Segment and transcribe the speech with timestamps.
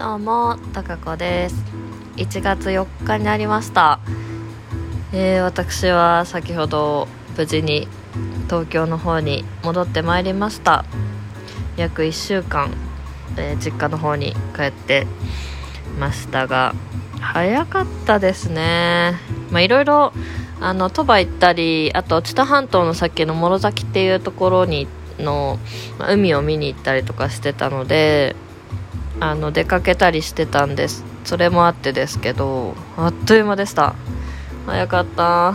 [0.00, 1.56] どうも、たかこです。
[2.16, 4.00] 1月4日になりました。
[5.12, 7.86] えー私は先ほど無事に
[8.46, 10.86] 東京の方に戻ってまいりました。
[11.76, 12.72] 約1週間、
[13.36, 15.06] えー実家の方に帰って
[15.98, 16.74] ましたが、
[17.20, 19.18] 早かったですね。
[19.50, 20.14] まあいろいろ、
[20.62, 24.88] あの、鳥羽行ったり、あと、知多半島の先の諸崎っていうところに
[25.18, 25.58] の、
[25.98, 28.34] まあ海を見に行ったりとかしてたので、
[29.20, 31.04] あの出かけたりしてたんです。
[31.24, 33.94] それもあってですけどあっという間でした。
[34.66, 35.54] 早かった。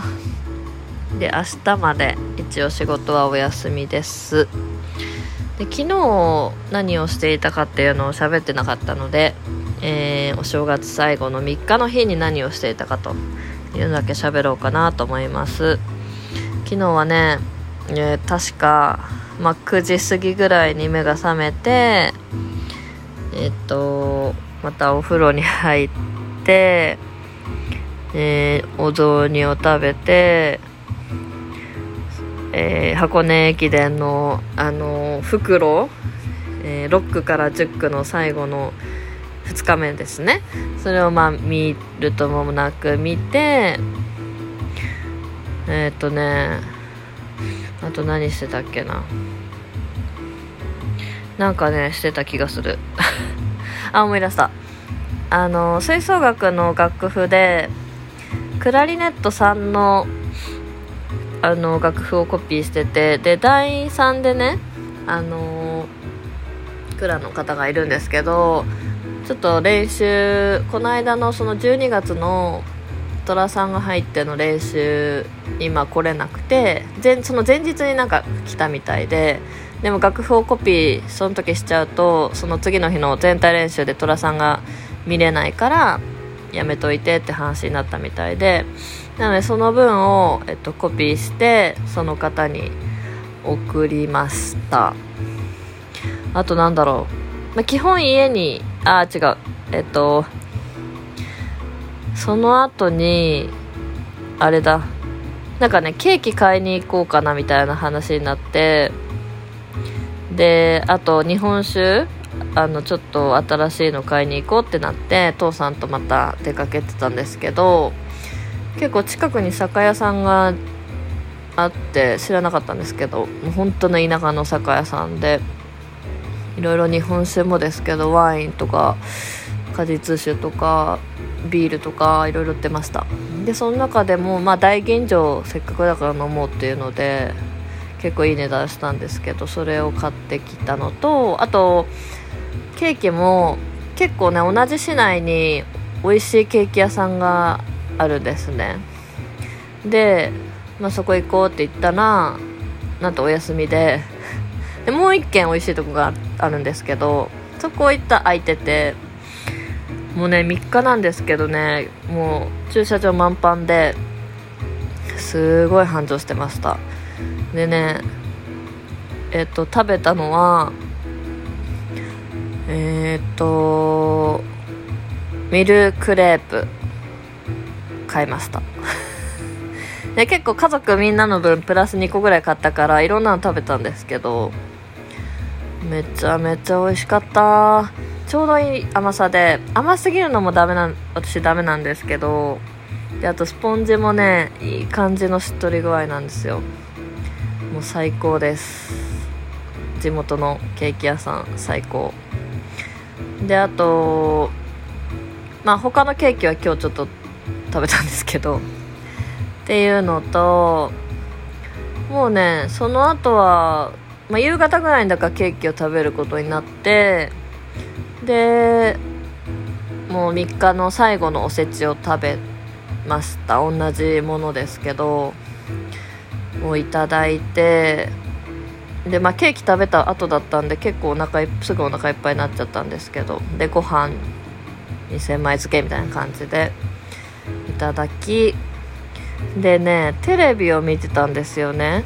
[1.18, 4.48] で明日まで一応仕事はお休みです。
[5.58, 9.34] で昨日何をしていたかっていうのを喋ってなかったので、
[9.82, 13.14] えーお正月最後の3日の日に何をしていたかと
[13.74, 15.78] いうだけ喋ろうかなと思います。
[16.64, 17.38] 昨日はね、
[17.88, 19.08] えー確か、
[19.40, 22.12] まあ、9時過ぎぐらいに目が覚めて
[23.38, 25.90] えっとまたお風呂に入っ
[26.44, 26.98] て、
[28.14, 30.60] えーお雑煮を食べて、
[32.52, 35.88] えー箱根駅伝のあの袋、
[36.64, 38.72] えー6区から10区の最後の
[39.44, 40.40] 2日目ですね。
[40.82, 43.78] それをまあ見るともなく見て
[45.68, 46.60] えっとね
[47.82, 49.04] あと何してたっけな。
[51.38, 52.78] なんかねしてた気がする。
[53.92, 54.50] あ思い出した。
[55.30, 57.68] あの吹奏楽の楽譜で
[58.60, 60.06] クラリネットさんの
[61.42, 64.58] あの楽譜をコピーしててで第3でね
[65.06, 65.86] あの
[66.98, 68.64] クラの方がいるんですけど
[69.26, 72.62] ちょっと練習この間のその12月の
[73.26, 75.26] 寅さんが入っての練習
[75.58, 79.40] 今来れなくて前その前日になんか来たみたいで
[79.82, 84.60] でも楽譜をコピーその時しちゃうとその次の日の全体練習で寅さんが
[85.06, 86.00] 見れないから
[86.52, 88.64] やめといてって話になったみたいで。
[89.18, 92.70] なのでその分を、えっと、コピーしてその方に
[93.44, 94.94] 送りました。
[96.34, 97.06] あとなんだろ
[97.54, 99.36] う、まあ、基本家にあ違う。
[99.72, 100.26] えっと
[102.14, 103.48] その後に
[104.38, 104.82] あれだ。
[105.60, 108.92] なんかねケーキ買いに行こうかなみたいな話になって
[110.36, 112.06] であと日本酒
[112.54, 117.92] あのちょっと新しいの買いに行こうってなって父さんとまた出かけてたんですけど
[118.74, 120.52] 結構近くに酒屋さんが
[121.56, 125.40] あって知らなかったんですけどもう本当の田舎の酒屋さんで
[126.58, 128.96] いろいろ日本酒もですけどワインとか
[129.74, 130.98] 果実酒とか
[131.50, 133.06] ビールとかいろいろ売ってました。
[133.44, 137.32] でその中でもまあ大吟醸せっかくだから飲もうっていうので
[138.06, 141.86] 結構いい値段したんですけどそれを買ってきたのとあと
[142.76, 143.58] ケーキも
[143.96, 145.64] 結構ね同じ市内に
[146.04, 147.64] 美味しいケーキ屋さんが
[147.98, 148.76] あるんですね。
[149.84, 150.30] で、
[150.78, 152.36] まあ、そこ行こうって言ったら
[153.00, 154.02] なんとお休みで
[154.84, 157.28] でもう一軒美味しいとこがあるんですけど
[157.58, 158.94] そこ行った空いてて
[160.14, 163.96] もうね3日なんですけどねもう駐車場満帆で
[165.16, 166.78] すごい繁盛してました。
[167.56, 168.02] でね
[169.32, 170.72] えっと食べたのは
[172.68, 174.42] えーっと
[175.50, 176.66] ミルクレープ
[178.06, 178.62] 買いました。
[180.14, 184.52] で結構家族みんなの分プラス2個ぐらい買ったからいろんなの食べたんですけど
[185.90, 187.90] めちゃめちゃ美味しかった。
[188.26, 192.58] ちょうどいい甘さで甘すぎるのもダメな私ダメなんですけど
[193.20, 196.60] であとスポンジもねいい感じのしっとり具合なんですよ。
[197.76, 198.94] もう最高です。
[200.00, 202.14] 地元のケーキ屋さん最高。
[203.46, 204.48] であと
[205.62, 207.06] まあ他のケーキは今日ちょっと
[207.70, 208.60] 食べたんですけどっ
[209.66, 210.90] ていうのと
[212.10, 213.92] もうねその後は、
[214.30, 217.30] まあ、夕方ぐらいにだからケーキを食べることになって
[218.24, 218.96] で
[220.08, 222.38] もう3日の最後のおせちを食べ
[223.06, 223.58] ました。
[223.58, 225.34] 同じものですけど
[226.64, 228.08] をいただいて
[229.08, 234.14] でまあケーキ食べた後だったんで結構お腹いすぐお腹いっぱいになっちゃったんですけどでご飯
[235.10, 236.72] 2000枚漬けみたいな感じで
[237.68, 238.54] いただき
[239.60, 242.04] でねテレビを見てたんですよね。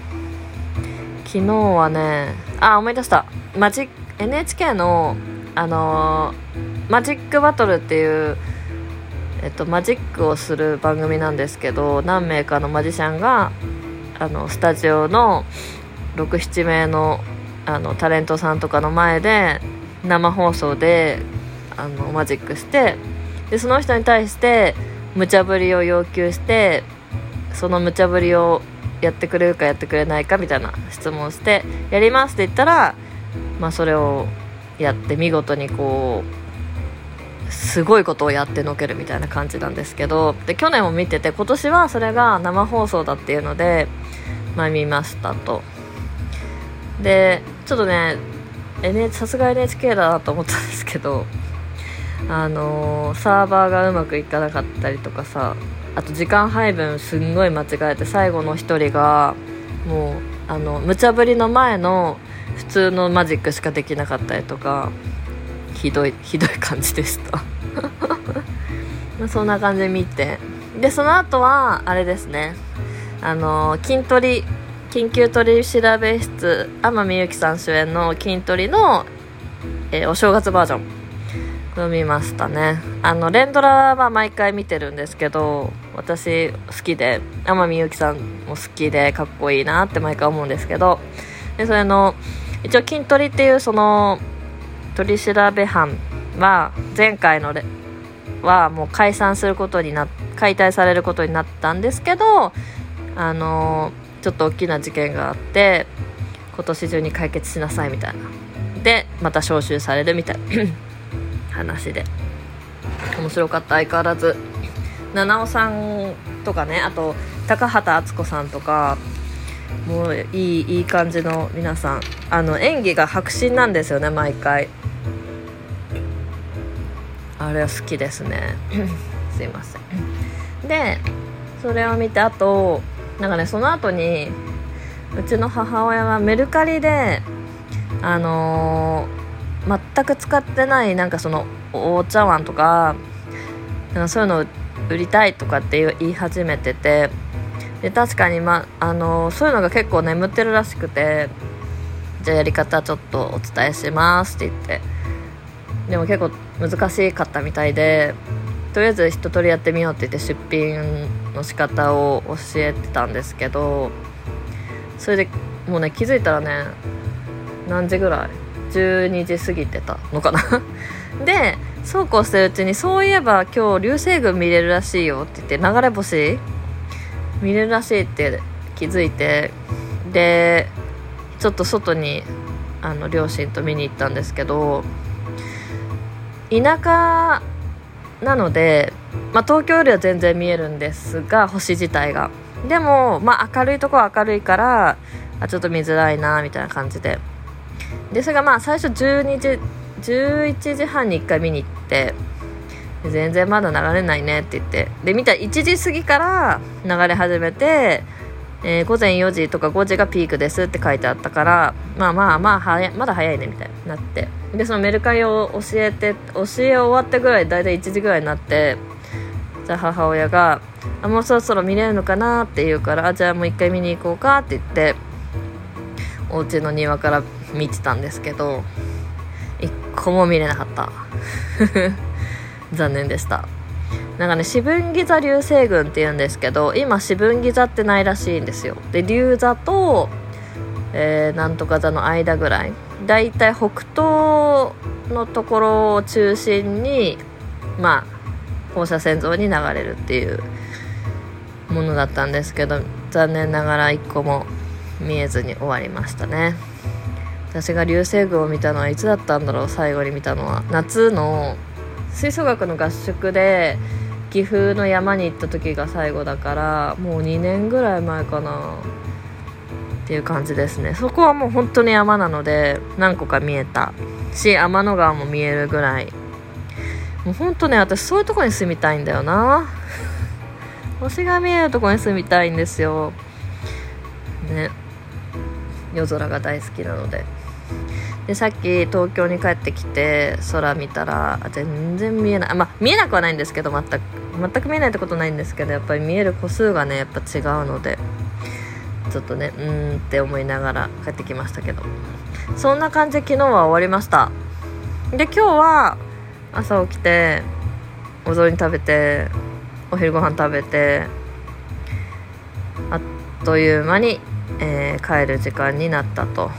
[1.25, 3.25] 昨日はねあ思い出した。
[3.57, 3.89] マジ
[4.19, 5.17] NHK の
[5.55, 8.37] あのーマジックバトルっていう
[9.43, 13.53] えっと、マジックをする番組なんですけど何名かのマジシャンが
[14.21, 15.45] あのスタジオの
[16.17, 17.21] 67名の
[17.67, 19.61] あのタレントさんとかの前で
[20.05, 21.21] 生放送で
[21.77, 22.97] あのマジックして
[23.51, 24.75] でその人に対して
[25.15, 26.83] 無茶ぶりを要求して
[27.55, 28.63] その無茶ぶりを
[29.01, 32.95] やってくれるかやってくれないかみたいな質問をしてやりますって言ったら、
[33.59, 34.27] まあ、それを
[34.79, 36.23] やって見事にこ
[37.49, 43.89] うすごいことをやってのけるみたいな感じなんですけどで去年も見てて今年はそれが生放送だっていうので、
[44.57, 45.63] まあ、見ましたと。
[47.03, 48.17] でちょっとね
[49.11, 51.27] さすが NHK だなと思ったんですけど
[52.29, 55.57] あのー、サーバーがうまくいかなかったりとかさ
[55.97, 59.35] あと時間配分すんごい間違えて最後の1人が
[59.87, 60.15] もう
[60.49, 62.19] あの無茶ぶりの前の
[62.57, 64.91] 普通のマジックしかできなかったりとか
[65.75, 67.43] ひどいひどい感じでした。
[69.29, 70.39] そんな感じで見て。
[70.81, 72.55] でその後はあれですね。
[73.23, 74.45] あの筋トレ
[74.91, 79.05] 緊急取調べ室天海祐希さん主演の筋トレの、
[79.93, 81.01] えー、お正月バージョン
[81.71, 82.81] 読みましたね。
[83.03, 90.99] あの連ドラは毎回見てるんですけど私好きで天海祐希さんも好きでかっこいいなって毎回思うんですけど
[91.57, 92.15] でそれの
[92.65, 94.19] 一応筋トレっていうその
[94.97, 95.97] 取調べ班
[96.39, 97.55] は前回の
[98.43, 102.53] はもう解散することにな解体されることになったんですけど
[103.17, 103.93] あの
[104.23, 105.87] ちょっと大きな事件があって
[106.55, 108.83] 今年中に解決しなさいみたいな。
[108.83, 110.39] でまた招集されるみたい。
[110.39, 110.43] な
[111.53, 112.05] 話で。
[113.19, 114.37] 面白かった相変わらず。
[115.15, 116.15] 七尾さん
[116.45, 117.15] とかねあと
[117.49, 118.97] 高畑敦子さんとか
[119.87, 122.01] もういいいい感じの皆さん。
[122.31, 124.69] あの演技が迫真なんですよね毎回。
[127.39, 128.55] あれは好きですね。
[129.37, 130.69] すいません。
[130.69, 130.99] で
[131.63, 132.83] それを見てあと
[133.21, 134.29] なんかねその後に
[135.17, 137.23] うちの母親はメルカリで
[138.03, 142.95] あのー、全く使ってないなんかそのお茶碗とか
[143.93, 144.47] なんかそういうの
[144.89, 147.11] 売りたいとかって言い始めてて
[147.83, 151.29] で確かに、まあのそういうのが結構眠ってるらしくて
[152.23, 155.01] じゃあやり方ちょっとお伝えしますって言って。
[155.91, 156.31] でも結構
[156.61, 158.15] 難しかったみたいで
[158.73, 163.91] とりあえず一通りやってみようって言って出品の仕方を教えてたんですけど
[164.99, 165.29] それで
[165.69, 166.65] もうね気づいたらね
[167.69, 168.31] 何時ぐらい
[168.73, 170.43] ？12時過ぎてたのかな？
[171.25, 176.39] でそうこうしてるうちにそういえば今日流星群見れるらしいよって言って流れ星？
[177.43, 178.41] 見れるらしいって
[178.77, 179.51] 気づいて
[180.13, 180.69] で
[181.39, 182.23] ちょっと外に
[182.83, 184.85] あの両親と見に行ったんですけど
[186.51, 187.43] 田舎
[188.23, 188.93] なので、
[189.33, 192.31] まあ、東京よりは全然見えるんですが星自体が。
[192.69, 194.97] でも、まあ、明るいとこは明るいから
[195.41, 197.19] あちょっと見づらいなみたいな感じで。
[198.13, 199.59] でそれがまあ最初12時
[200.03, 202.15] 11時半に1回見に行って
[203.05, 204.89] 全然まだ流れないねって言って。
[205.05, 208.05] で見たら1時過ぎから流れ始めて、
[208.63, 214.29] えー、午前4時とか5時がピークですって書いてあったからまあまあまあ早まだ早いねみたいになって。
[214.55, 218.77] でそのメルカリを教えて教え終わってぐらい大体1時ぐらいになって
[219.65, 220.61] じゃあ母親が
[221.03, 224.95] あもうそろそろ見れるのかなって言うからあじゃあもう1回見に行こうかって言って
[226.31, 227.23] お家の庭から
[227.55, 228.63] 見てたんですけど
[229.61, 230.91] 一個も見れなかった。
[232.73, 233.47] 残念でした。
[234.19, 238.77] なんかね四分ギ座流星群って言うんですけど今四分ギ座ってないらしいんですよ。
[238.93, 240.09] で流座と、
[240.93, 242.73] えー、なんとか座の間ぐらい
[243.07, 244.73] だいたい北東
[245.13, 247.19] のところを中心に
[247.79, 250.41] まあ放射線像に流れるっていう
[251.71, 252.81] ものだったんですけど
[253.11, 254.47] 残念ながら1個も
[255.01, 256.55] 見えずに終わりましたね。
[257.49, 261.57] 私が流星群を見たのはいつだったんだろう最後に見たのは夏の
[262.13, 263.77] 吹奏楽の合宿で
[264.31, 268.79] 岐阜の山に行った時が最後だからもう2年ぐらい前かな。
[270.11, 270.97] っていう感じですね。
[270.97, 273.93] そこはもう本当に山なので何個か見えた。
[274.35, 276.09] し天の川も見えるぐらい。
[277.25, 279.69] もう本当ね私そういうとこに住みたいんだよな。
[280.99, 283.13] 星が見えるとこに住みたいんですよ。
[284.53, 284.71] ね。
[285.95, 287.25] 夜空が大好きなので。
[288.27, 292.55] でさっき東京に帰ってきて空見たら全然見えない。
[292.57, 294.01] まあ見えなくはないんですけど全く
[294.41, 297.97] 全く見えないってことないんですけどやっぱり見える個数がねやっぱ違うので。
[299.11, 301.83] ちょっとねうーんって思いながら帰ってきましたけど。
[302.57, 304.31] そんな感じで昨日は終わりました。
[305.13, 305.97] で今日は
[306.53, 307.43] 朝起きて
[308.25, 309.29] お雑煮食べて
[309.91, 311.07] お昼ご飯食べて
[312.91, 313.01] あっ
[313.45, 314.21] という間に
[314.59, 316.51] えー、帰る時間になったと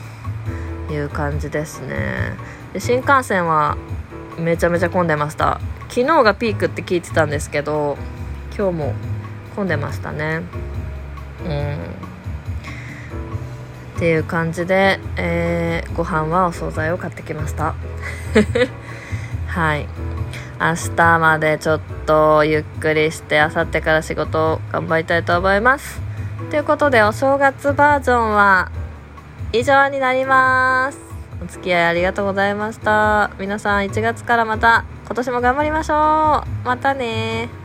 [0.89, 2.35] いう感じですね。
[2.73, 3.77] で新幹線は
[4.39, 5.59] めちゃめちゃ混んでました。
[5.89, 7.97] 昨日がピークって聞いてたんですけど
[8.57, 8.93] 今日も
[9.55, 10.41] 混んでましたね。
[11.45, 12.10] うん。
[14.01, 17.75] っていう感じで、えー、ご飯はお惣菜を買ってきました。
[19.45, 19.87] はい。
[20.59, 26.01] 明日までちょっとゆっくりして明後日から仕事を頑張りたいと思います。
[26.49, 28.71] ということでお正月バージョンは
[29.53, 30.97] 以上になります。
[31.43, 33.29] お付き合いありがとうございました。
[33.37, 36.67] 皆さん1月からまた今年も頑張りましょう。
[36.67, 37.60] またね